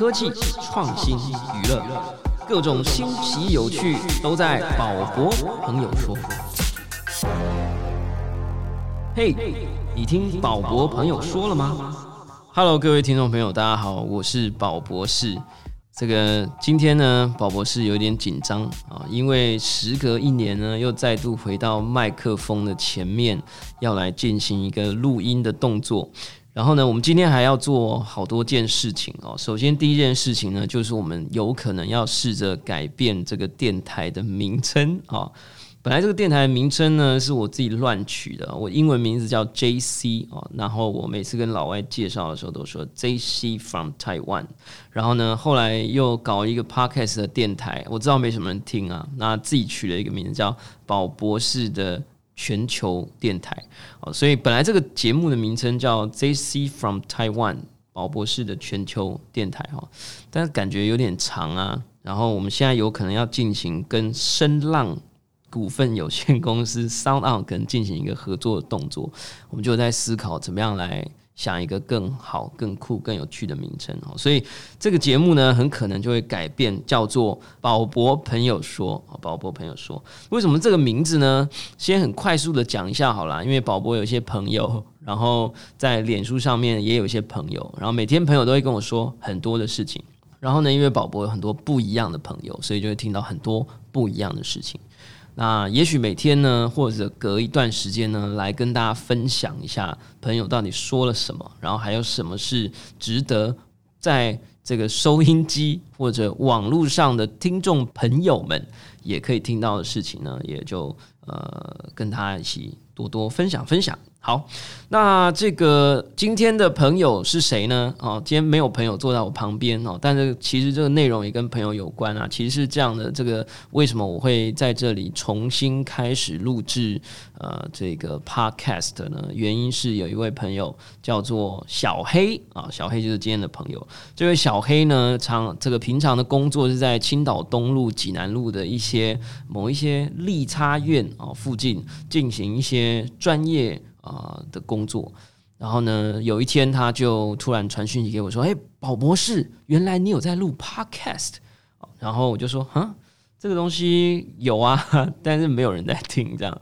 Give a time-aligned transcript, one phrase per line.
[0.00, 1.84] 科技、创新、娱乐，
[2.48, 5.30] 各种新奇有趣都在宝博
[5.62, 6.16] 朋友说。
[9.14, 9.36] 嘿，
[9.94, 11.94] 你听宝博朋友说了吗
[12.54, 15.36] ？Hello，各位听众朋友，大家好，我是宝博士。
[15.94, 23.42] 这个今天呢，宝博士有点紧张啊，因为时隔一年呢，又再度回到麦克风的前面，
[23.80, 26.08] 要来进行一个录音的动作。
[26.52, 29.36] 然后呢，我们今天还要做好多件事情哦。
[29.38, 35.30] 首先，第一件事情呢，就是我们有可能要试着改变这个电台的名称啊。
[35.82, 40.44] 本来这个电台的名称呢，是我自己乱取的，我英文名字叫 JC 哦。
[40.52, 44.46] 然后我每次跟老外介绍的时候，都说 JC from Taiwan。
[44.90, 50.54] 然后呢，后来又搞一个 podcast 的电台，我知道没什么人听啊，那自己取了一个名字叫
[50.84, 52.02] 宝博士的。
[52.42, 53.54] 全球电台
[54.00, 57.58] 哦，所以本来这个节目的名称叫 JC from Taiwan
[57.92, 59.86] 宝博士的全球电台哈，
[60.30, 61.82] 但是感觉有点长啊。
[62.00, 64.96] 然后我们现在有可能要进行跟声浪
[65.50, 69.12] 股份有限公司 Sound On 可能进行一个合作的动作，
[69.50, 71.06] 我们就在思考怎么样来。
[71.40, 74.44] 想一个更好、更酷、更有趣的名称哦，所以
[74.78, 79.02] 这个节目呢，很可能就会改变，叫做“宝博朋友说”。
[79.22, 81.48] 宝博朋友说，为什么这个名字呢？
[81.78, 90.02] 先很快速的讲一下好了，因为宝博有一些朋友，然后在脸书上面也有一些朋友，然后每天朋友都会跟我说很多的事情，
[90.40, 94.78] 然后呢，因为宝博有很多不一样的朋友，所以就会听到很多不一样的事情。
[95.40, 103.56] 那也许每天呢，或者隔一段时间呢，来跟大家分享一下朋友到底说了什么，然后还有什么是值得
[103.98, 108.62] 在这个收音机或者网络上的听众朋友们
[109.02, 110.94] 也可以听到的事情呢，也就
[111.26, 113.98] 呃跟他一起多多分享分享。
[114.22, 114.46] 好，
[114.90, 117.94] 那这个今天的朋友是谁呢？
[117.98, 122.28] 哦，今天没有朋友坐在我旁边哦，但是其实这个内容也跟朋友有关啊。
[122.30, 127.00] 其实是这样的，这个为什么我会在这里重新开始录制
[127.38, 129.26] 呃这个 podcast 呢？
[129.32, 133.88] 原因是有一位朋友叫做小黑啊，小黑就是今天的朋友。
[134.14, 139.18] 这位小黑呢，常这个平常的工作是在青岛东路、济南路的一些
[139.48, 143.80] 某一些利差院啊附近进行一些专业。
[144.00, 145.12] 啊的工作，
[145.58, 151.34] 然后呢，有一天他就突然传讯息给我说：“哎，宝博士，原来你有在录 podcast。”
[151.98, 152.94] 然后我就说：“哈，
[153.38, 154.82] 这个东西有啊，
[155.22, 156.60] 但是没有人在听这样。”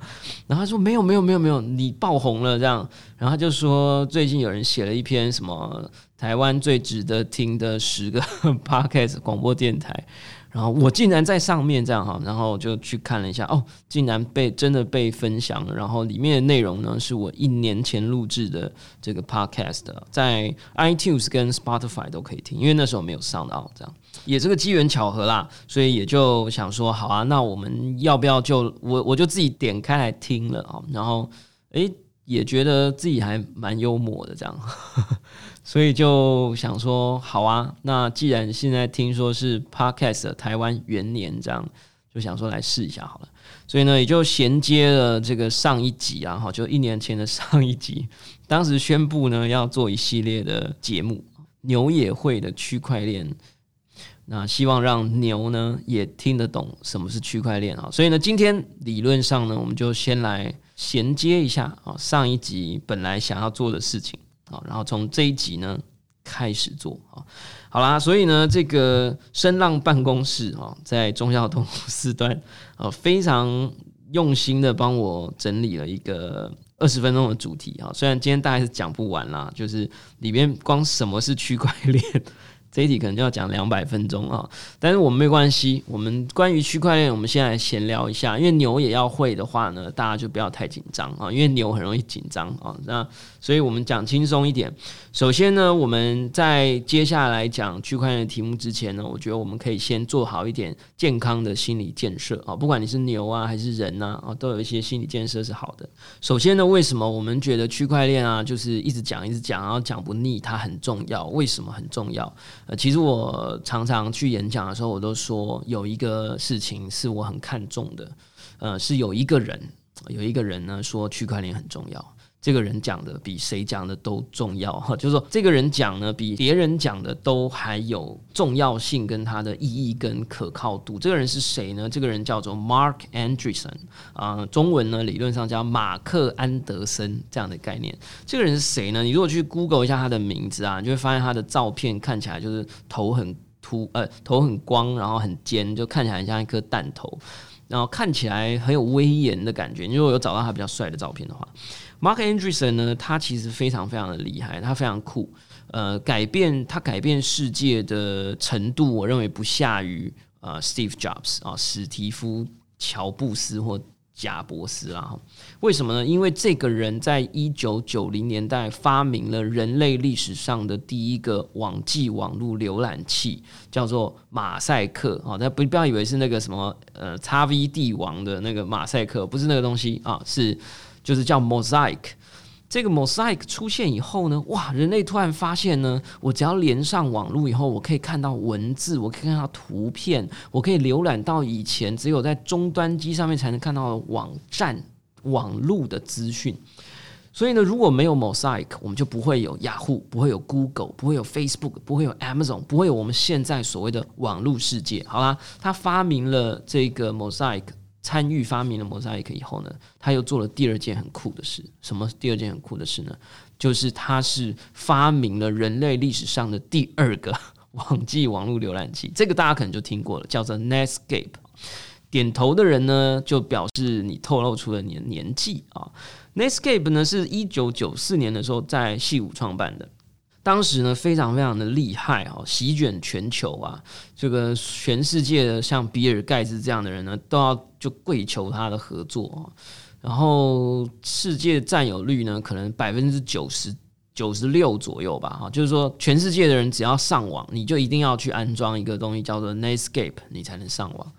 [0.49, 8.21] 然后他说：“没有，没有，没有，没有，你爆红了这样。”然后他就说：“最近有人写了一篇什么台湾最值得听的十个
[8.65, 9.95] podcast 广播电台。”
[10.51, 15.75] 然后我竟然在上面这样哈，然后就去看了一下，哦，竟然被真的被分享了。
[15.75, 23.95] 然后里面的内容呢，是我一年前录制的这个 podcast，在 iTunes 跟 Spotify 都可以听，因为那时候没有上到，这样
[24.25, 25.47] 也是个机缘巧合啦。
[25.69, 30.83] 所以也就想说，好啊，那我们要不要就我我就自己点开来听了啊？
[30.91, 31.31] 然后
[31.73, 31.93] 诶，
[32.25, 34.61] 也觉得自己还蛮幽默的这样。
[35.71, 41.63] 所以就想说，好啊，那既然现在听说是 Podcast 台湾元年这样，
[42.11, 43.29] 就想说来试一下好了。
[43.67, 48.09] 所以呢，也就衔接了这个上一集啊，哈，就一年前的上一集，
[48.49, 51.23] 当时宣布呢要做一系列的节目，
[51.61, 53.31] 牛也会的区块链，
[54.25, 57.91] 那希望让牛呢也听得懂什么是区块链啊。
[57.93, 64.19] 所以呢，今天理论上呢，我们就先来衔接一下啊，上一集本来想要做的事情。
[64.51, 65.79] 好，然后从这一集呢
[66.25, 67.25] 开始做啊，
[67.69, 72.41] 好啦，所以呢，这个声浪办公室啊，在中孝东四段
[72.77, 73.73] 啊，非常
[74.13, 82.03] 用心的帮我整理了一个二十分钟的主题啊，虽然今天大概是讲不完啦，就是里面光什么是区块链。
[82.79, 85.83] 这一题可能就要讲两百分钟啊，但是我们没关系。
[85.85, 88.39] 我们关于区块链，我们先来闲聊一下。
[88.39, 92.77] 因为牛也要会的话呢，大家就不要太紧张啊，因为牛很容易紧张啊。
[92.85, 93.05] 那
[93.41, 94.73] 所以我们讲轻松一点。
[95.13, 102.55] 首先呢，我们在接下来讲区块链的题目之前呢，我觉得我们可以先做好一点健康的心理建设啊。
[102.55, 105.89] 不管你是牛啊还是人呐啊，都有一些心理建设是好的。
[106.21, 111.27] 首先呢，为什么我们觉得区块链啊，就是一直讲一直讲，然后讲不腻，它很重要？
[111.27, 112.33] 为什么很重要？
[112.69, 118.13] 呃，其实我常常去演讲的时候，我都说有一个事情是我很看重的，
[118.59, 119.59] 呃，是有一个人，
[120.09, 122.15] 有一个人呢说区块链很重要。
[122.41, 131.01] 这个人讲的比谁讲的都重要哈，就是说这个人讲呢比别人讲的都还有重要性跟它的意义跟可靠度。
[131.01, 131.91] 这个人是谁呢？
[131.91, 133.75] 这个人叫做 Mark Anderson，
[134.13, 137.97] 啊，中文呢理论上叫马克安德森这样的概念。
[138.25, 139.03] 这个人是谁呢？
[139.03, 147.19] 你如果去 Google 一下他的名字啊，你就会发现他的照片看起来就是头很秃，呃，头很光，然后很尖，就看起来很像一颗弹头，
[147.67, 149.87] 然后看起来很有威严的感觉。
[149.87, 151.47] 你如果有找到他比较帅的照片的话。
[152.01, 155.29] Mark Anderson 呢，他其实非常非常的厉害，他非常酷，
[155.73, 162.47] 呃，改变他改变世界的程度，我认为不下于呃 Steve Jobs 啊，史蒂夫
[162.79, 163.81] 乔布斯或
[164.15, 165.13] 贾伯斯啦。
[165.59, 166.07] 为什么呢？
[166.07, 173.43] 因为这个人在一九九零年代发明了人类历史上的第一个网际网络浏览器，
[173.73, 175.37] 叫做马赛克啊。
[175.37, 180.57] 大家不不要以为是那个什么呃叉 V 帝王的那个马赛克，不是那个东西啊，是。
[181.09, 181.97] 就是叫 Mosaic，
[182.69, 194.79] 这个 Mosaic 出现以后呢，哇，人类突然发现呢，我只要连上网络以后，我可以看到文字，我可以看到图片，我可以浏览到以前只有在终端机上面才能看到的网站、
[195.23, 196.55] 网络的资讯。
[197.33, 205.03] 所以呢，如果没有 Mosaic，我们就不会有雅虎，不会有 Google，不会有 Facebook，不会有 Amazon，不会有我们现在所谓的网络世界。
[205.09, 207.63] 好啦，他发明了这个 Mosaic。
[208.03, 211.65] 参与发明了 Mosaic 以后呢，他又做了第二件很酷的事。
[211.83, 213.17] 什么第二件很酷的事呢？
[213.59, 217.37] 就是他是发明了人类历史上的第二个
[217.73, 219.11] 网际网络浏览器。
[219.15, 221.29] 这个大家可能就听过了，叫做 Netscape。
[222.11, 225.91] 点头的人呢，就表示你透露出了你的年纪啊。
[226.37, 229.87] Netscape 呢，是一九九四年的时候在戏谷创办的。
[230.43, 233.83] 当时呢，非常非常的厉害哦，席卷全球啊！
[234.17, 239.53] 这个全世界的像比尔盖茨这样的人呢，都要就跪求他的合作
[240.01, 243.75] 然后世界占有率呢，可能百分之九十
[244.15, 251.13] 九十六左右吧哈，就是说全世界的人只要上网，你就一定要去安装一个东西叫做 Netscape，你才能上网。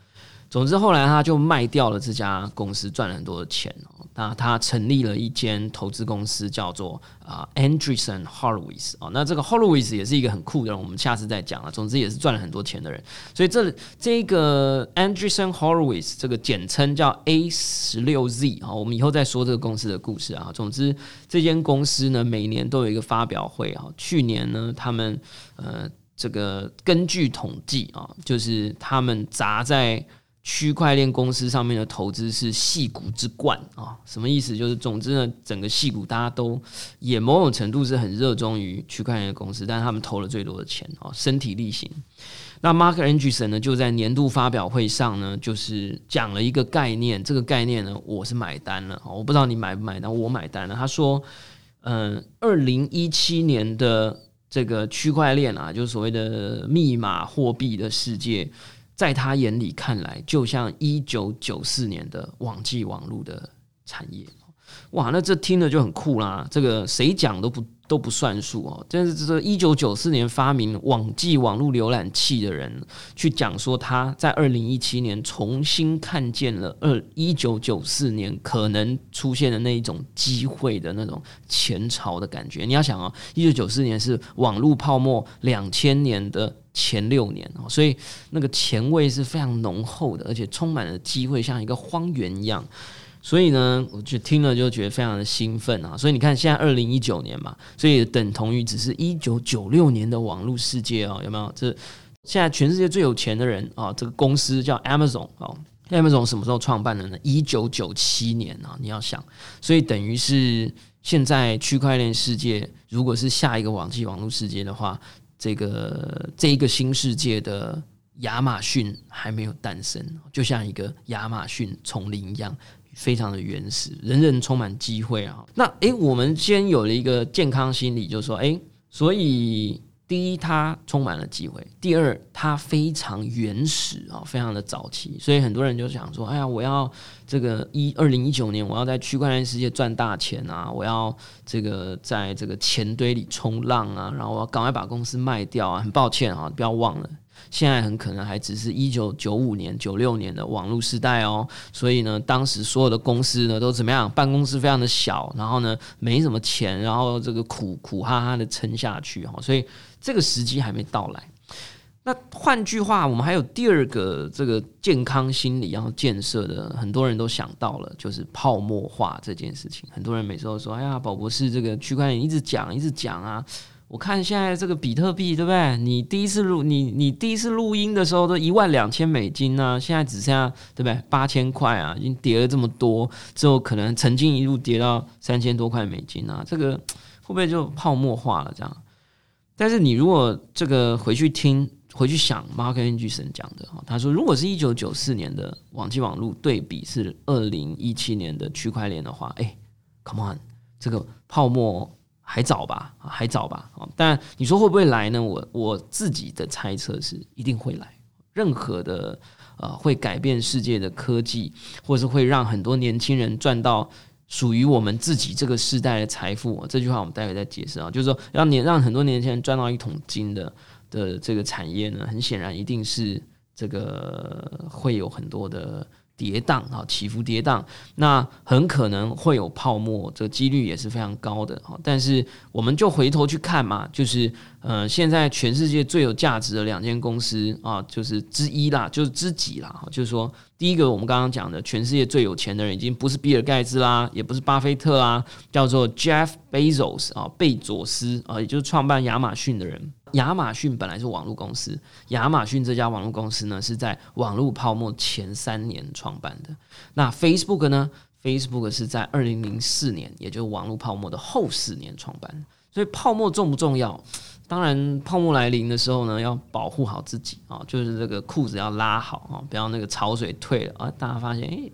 [0.50, 4.06] 总之，后来他就卖掉了这家公司，赚了很多的钱哦。
[4.16, 9.10] 那他成立了一间投资公司，叫做啊，Anderson Horowitz 啊。
[9.14, 11.70] 那这个 Horowitz 也是一个很酷的人，我们下次再讲啊。
[11.72, 13.02] 总之，也是赚了很多钱的人。
[13.34, 18.74] 所以这这个 Anderson Horowitz 这个简称叫 A 十六 Z 啊。
[18.74, 20.52] 我们以后再说这个公司的故事啊。
[20.54, 20.94] 总之，
[21.30, 23.86] 这间公司呢，每年都有一个发表会啊。
[23.96, 25.18] 去年呢，他们
[25.56, 25.88] 呃，
[26.18, 30.04] 这个根据统计啊，就是他们砸在
[30.42, 34.56] 区块链公司上面的投资是戏股之冠啊，什么意思？
[34.56, 36.60] 就是总之呢，整个戏股大家都
[37.00, 41.92] 也某种程度是很热衷于区块链公司，但是他们投了最多的钱啊，身体力行。
[42.62, 50.76] 那 Mark Andreessen 呢，就在年度发表会上呢，就是讲了一个概念，这个概念呢，我是买单了我不知道你买不买单，我买单了。
[50.76, 51.22] 他说，
[51.82, 54.18] 嗯，二零一七年的
[54.50, 58.50] 这个区块链啊，就是所谓的密码货币的世界。
[59.00, 63.50] 在他眼里看来，就像一九九四年的网际网络的
[63.86, 64.28] 产业，
[64.92, 66.46] 哇，那这听着就很酷啦。
[66.52, 68.86] 这个谁讲都不都不算数哦。
[68.88, 72.82] 但是这一九九四年发明网际网络浏览器的人，
[73.16, 82.64] 去讲说他在二零一七年重新看见了二一九九四年可能出现的那一种机会的那种前朝的感觉。
[82.64, 86.56] 你要想哦，一九九四年是网络泡沫两千年的。
[86.72, 87.98] 前六年哦，所以
[88.30, 92.64] 那个前味是非常浓厚的，而且充满了机会，像一个荒原一样。
[93.22, 95.98] 所以呢，我就听了就觉得非常的兴奋啊。
[95.98, 101.52] 所以你看，现在二零一九年嘛，所以等同于只是一九九六年的网络世界哦，有没有？
[101.56, 101.76] 这
[102.24, 105.58] 现在全世界最有钱的人啊，这个公司叫 Amazon 哦
[105.90, 107.18] ，Amazon 什么时候创办的呢？
[107.24, 109.24] 一九九七年啊，你要想，
[109.62, 115.00] 所以等于是现在区块链世界，如果是下一个网际网络世界的话。
[115.42, 117.82] 这个这一个新世界的
[118.20, 122.56] 亚马逊还没有诞生，就像一个亚马逊丛林一样，
[122.94, 125.46] 非常的原始，人人充满机会啊。
[125.56, 129.82] 那诶，我们先有了一个健康心理，就是说，诶，所以。
[130.10, 136.92] 第一，它充满了机会；第二，它非常原始啊，非常的早期，所以很多人就想说：“哎呀，我要
[137.28, 140.72] 这个一二零一九年，我要在区块链世界赚大钱啊！
[140.72, 144.12] 我要这个在这个钱堆里冲浪啊！
[144.18, 147.10] 然后我要赶快把公司卖掉啊！”很抱歉啊，不要忘了。
[147.52, 154.10] 现在很可能还只是一九九五年、九六年的网络时代哦，所以呢，当时所有的公司呢都怎么样？
[154.12, 159.66] 办公室非常的小，然后呢没什么钱，然后这个苦苦哈哈的撑下去哈，所以
[160.00, 161.24] 这个时机还没到来。
[162.04, 169.88] 那换句话，我们还有第二个这个健康心理要建设的，很多人都想到了，就是泡沫化这件事情。
[169.92, 173.46] 很多人每次都说：“哎呀，宝博士这个区块链一直讲，一直讲啊。”
[173.90, 175.76] 我看现在这个比特币，对不对？
[175.78, 181.04] 你第一次录你你第一次录音的时候都一万两千美金呢，现在只剩下对不对？
[181.10, 186.78] 八千块啊，已经跌了这么多，之后可能曾经一路跌到三千多块美金啊，这个
[187.24, 188.54] 会不会就泡沫化了？
[188.56, 188.78] 这样？
[189.56, 199.58] 但是你如果这个回去听回去想，Mark Anderson 讲的哈，他说如果是一九九四年的网际网络对比是二零一七年的区块链的话，哎
[200.06, 200.40] ，Come on，
[200.80, 201.92] 这个泡沫。
[202.32, 205.20] 还早吧，还早吧，但你说会不会来呢？
[205.20, 207.92] 我我自己的猜测是一定会来。
[208.34, 209.20] 任何的
[209.58, 211.52] 呃会改变世界的科技，
[211.84, 213.90] 或者是会让很多年轻人赚到
[214.28, 217.90] 属于我们自己这个时代的财富，这句话我们待会再解释啊。
[217.90, 220.54] 就是说，让年让很多年轻人赚到一桶金的
[220.92, 223.20] 的这个产业呢，很显然一定是
[223.56, 225.86] 这个会有很多的。
[226.20, 227.64] 跌宕啊，起伏跌宕，
[227.96, 231.80] 那很可能会有泡沫，这个几率也是非常高的哈。
[231.82, 239.74] 但是我们就回头去看嘛，就是呃，现在全世界最有价值的两间公司啊，就是之一啦，就是知己啦。
[239.90, 249.94] 就是说，第一个我们刚刚讲的，全世界最有钱的人已经不是比尔盖茨啦，也不是巴菲特啦，叫做 Jeff Bezos 啊，贝佐斯啊，也就是创办亚马逊的人。
[250.14, 256.56] 亚马逊本来是网络公司，亚马逊这家网络公司呢是在网络泡沫前三年创办的。
[256.94, 257.90] 那 Facebook 呢
[258.22, 262.46] ？Facebook 是在二零零四年，也就是网络泡沫的后四年创办。
[262.72, 264.00] 所以泡沫重不重要？
[264.48, 270.92] 当然，泡沫来临的时候呢，要保护好自己啊，就是这个裤子要拉好啊，不要那个潮水退了啊。
[270.98, 271.72] 大家发现，哎，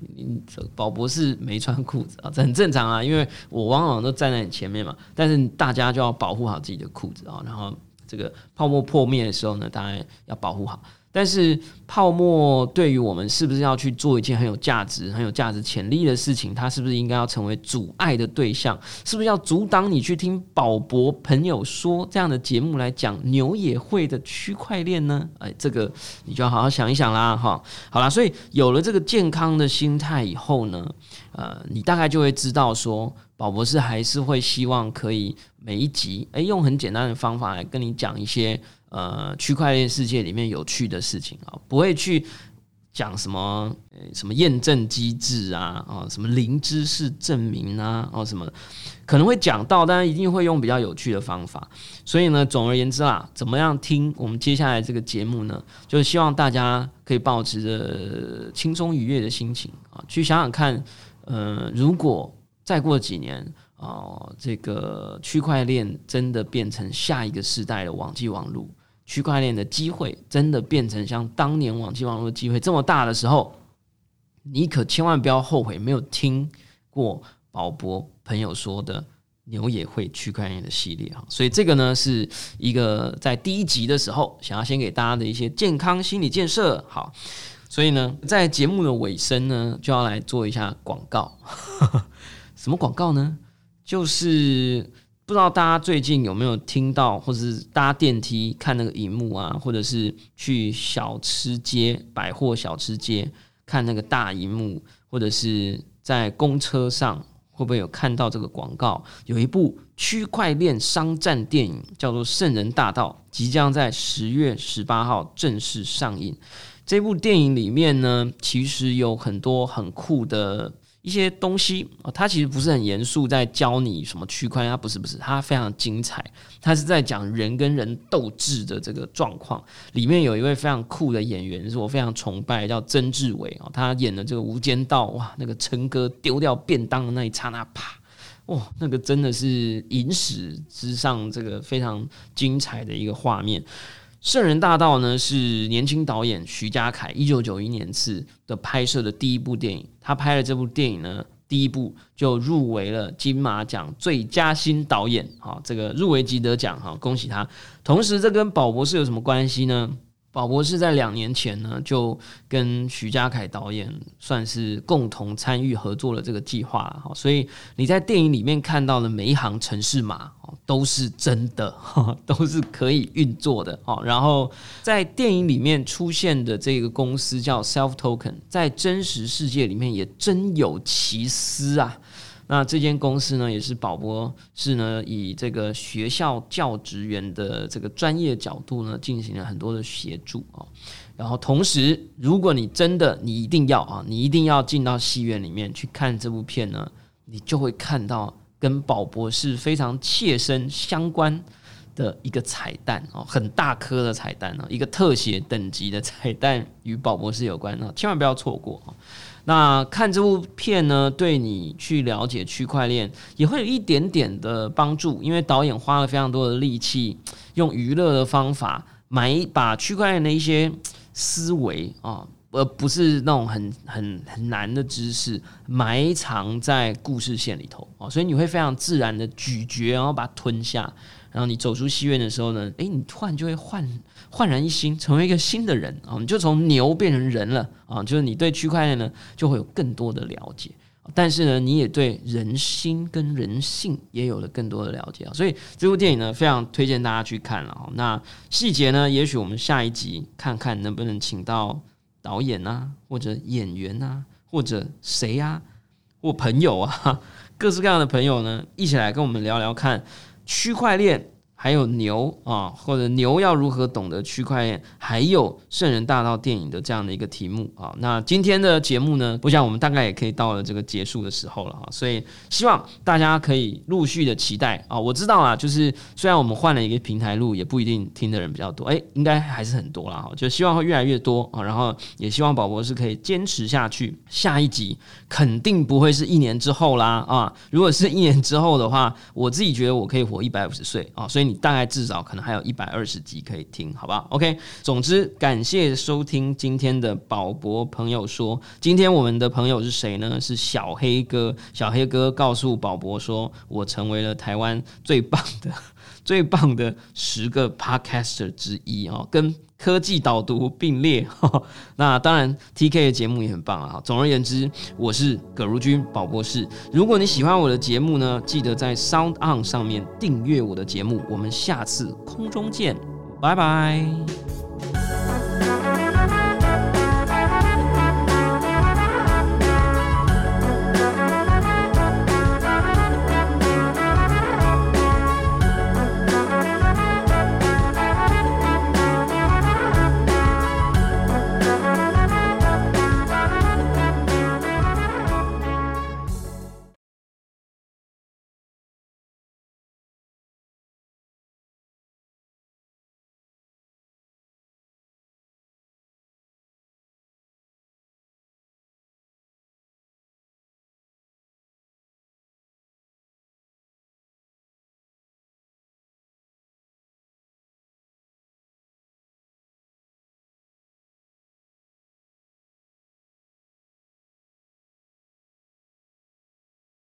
[0.76, 4.96] 宝博士没穿裤子啊，这很正常啊，因为我往往都站在你前面嘛。
[5.14, 7.74] 但是大家就要保护好自己的裤子啊，然后。
[8.16, 10.82] 这个泡沫破灭的时候呢，当然要保护好。
[11.12, 11.58] 但是
[11.88, 16.54] 泡沫对于我们是不是要去做一件很有价值、很有价值潜力的事情？
[16.54, 18.78] 它是不是应该要成为阻碍的对象？
[19.06, 25.26] 是不是要阻挡你去听宝博朋友说这样的节目来讲牛也会的区块链呢？
[25.40, 25.90] 哎，这个
[26.26, 27.64] 你就要好好想一想啦，哈。
[27.90, 30.86] 好啦，所以有了这个健康的心态以后呢，
[31.32, 38.60] 呃，你大概就会知道说，宝博士还是会希望可以每一集，哎，用很简单的方法来跟你讲一些。
[38.90, 42.26] 呃，区块链世界里面有趣的事情啊，不会去
[42.94, 48.50] 讲什么呃什么验证机制啊，啊什么零知识证明啊，哦什么
[49.06, 51.68] 可能会讲到，但是一定会用比较有趣的方法。
[52.06, 55.62] 所以呢，总而言之啦，怎么样听我们接下来这个节目呢？
[55.90, 60.82] 就是希望大家可以保持着轻松愉悦的心情啊，去想想看，
[61.26, 62.34] 呃，如果
[62.66, 63.54] 再过几年。
[63.78, 68.66] 哦，这个区块链真的变成下一个时代的网际网络，
[69.06, 73.54] 区块链的机会真的变成像当年网际网络的机会这么大的时候，
[74.44, 76.50] 你可千万不要后悔没有听
[76.90, 79.04] 过宝博朋友说的
[79.44, 81.24] 牛也会区块链的系列哈。
[81.28, 86.84] 所以这个呢是一个在第一集的时候想要先给大家的一些健康心理建设。
[86.88, 87.12] 好，
[87.68, 91.38] 所以呢在节目的尾声呢就要来做一下广告，
[92.66, 93.38] 什么广告呢？
[93.84, 94.92] 就是
[95.24, 103.32] 不知道大家最近有没有听到，或者是搭电梯看那个荧幕啊，或者是去小吃街、百货小吃街
[103.68, 104.82] 看那个大荧幕，
[105.12, 109.04] 或者是在公车上，会不会有看到这个广告？
[109.28, 116.36] 有一部区块链商战电影叫做《圣人大道》，即将在十月十八号正式上映。
[116.84, 120.74] 这部电影里面呢，其实有很多很酷的。
[121.06, 126.26] 一些东西啊，它其实不是很严肃，在教你什么区块链，它不是不是，它非常精彩，
[126.60, 129.64] 它是在讲人跟人斗智的这个状况。
[129.94, 138.00] 里面有一位非常酷的演员，是我非常崇拜，叫曾志伟啊，他演的这个《无间道》，哇，那个陈哥丢掉便当的那一刹那，啪，
[138.48, 143.64] 哇，那个真的是影史之上这个非常精彩的一个画面。
[144.26, 145.36] 圣人大道呢是
[145.68, 157.48] 年轻导演徐家凯一九九一年次的拍摄的第一部电影，他拍了这部电影呢，第一部就入围了金马奖最佳新导演，好，这个入围即得奖，哈，恭喜他。
[157.84, 159.96] 同时，这跟宝博士有什么关系呢？
[160.36, 163.90] 宝博士在两年前呢，就跟徐家凯导演
[164.20, 170.30] 算是共同参与合作了这个计划，所以你在电影里面看到的每一行城市码，
[170.66, 171.74] 都是真的，
[172.26, 173.80] 都是可以运作的。
[174.04, 174.52] 然后
[174.82, 181.98] 在电影里面出现的这个公司叫 Self Token，在真实世界里面也真有其思啊。
[182.48, 190.62] 那这间公司呢，也是宝博士呢以这个学校教职员的这个专业角度呢，进行了很多的协助啊。
[191.18, 196.92] 然后同时，如果你真的你一定要啊，你一定要进到戏院里面去看这部片呢，
[197.26, 201.44] 你就会看到跟宝博士非常切身相关
[201.96, 208.94] 的一个彩蛋哦，很大颗的彩蛋哦，一个特写等级的彩蛋与宝博士有关啊，千万不要错过啊。
[209.46, 217.18] 那看这部片呢，对你去了解区块链也会有一点点的帮助，因为导演花了非常多的力气，
[217.54, 220.72] 用娱乐的方法埋把区块链的一些
[221.14, 230.92] 思维啊，而不是那种很很很难的知识埋藏在故事线里头啊，所以你会非常自然的咀嚼，然后把它吞下。
[231.32, 233.86] 然后你走出戏院的时候呢，诶，你突然就会焕
[234.36, 236.18] 焕然一新，成为一个新的人啊！
[236.20, 238.04] 你就从牛变成人了啊！
[238.04, 240.70] 就是你对区块链呢就会有更多的了解，
[241.14, 245.32] 但是呢，你也对人心跟人性也有了更多的了解啊！
[245.34, 247.90] 所以这部电影呢，非常推荐大家去看了。
[247.94, 251.80] 那细节呢，也许我们下一集看看能不能请到
[252.22, 255.62] 导演啊，或者演员啊，或者谁啊，
[256.22, 257.22] 或朋友啊，
[257.58, 260.04] 各式各样的朋友呢，一起来跟我们聊聊看。
[260.46, 261.30] 区块链。
[261.66, 264.80] 还有牛啊，或者牛要如何懂得区块链？
[265.00, 267.92] 还有圣人大道电影的这样的一个题目啊。
[267.98, 271.88] 那今天的节目呢，我想我们大概也可以到了这个结束的时候了哈。
[271.90, 275.00] 所以希望大家可以陆续的期待啊。
[275.00, 280.32] 我知道啊，就是虽然我们换了一个平台录，也不一定听的人比较多，哎，应该还是很多了哈。
[280.38, 281.64] 就希望会越来越多啊。
[281.64, 284.16] 然后也希望宝博是可以坚持下去。
[284.30, 284.96] 下一集
[285.28, 287.52] 肯定不会是一年之后啦啊。
[287.72, 291.28] 如果是一年之后的话，我自己觉得我可以活一百五十岁啊。
[291.28, 291.55] 所以。
[291.55, 300.40] 你大概至少可能还有一百二十集可以听，好吧？OK，总之感谢收听今天的宝博朋友说，今天我们的朋友是谁呢？
[300.40, 301.56] 是小黑哥。
[301.74, 305.72] 小黑哥告诉宝博说，我成为了台湾最棒的、
[306.24, 309.56] 最棒的十个 Podcaster 之一哦，跟。
[309.86, 311.28] 科技导读并列，
[311.96, 314.02] 那当然 T K 的节目也很棒啊。
[314.04, 316.68] 总而言之，我是葛如君宝博士。
[316.92, 321.22] 如果你喜欢我的节目呢，记得在 Sound On 上面订阅我的节目。
[321.30, 322.98] 我们下次空中见，
[323.40, 324.55] 拜拜。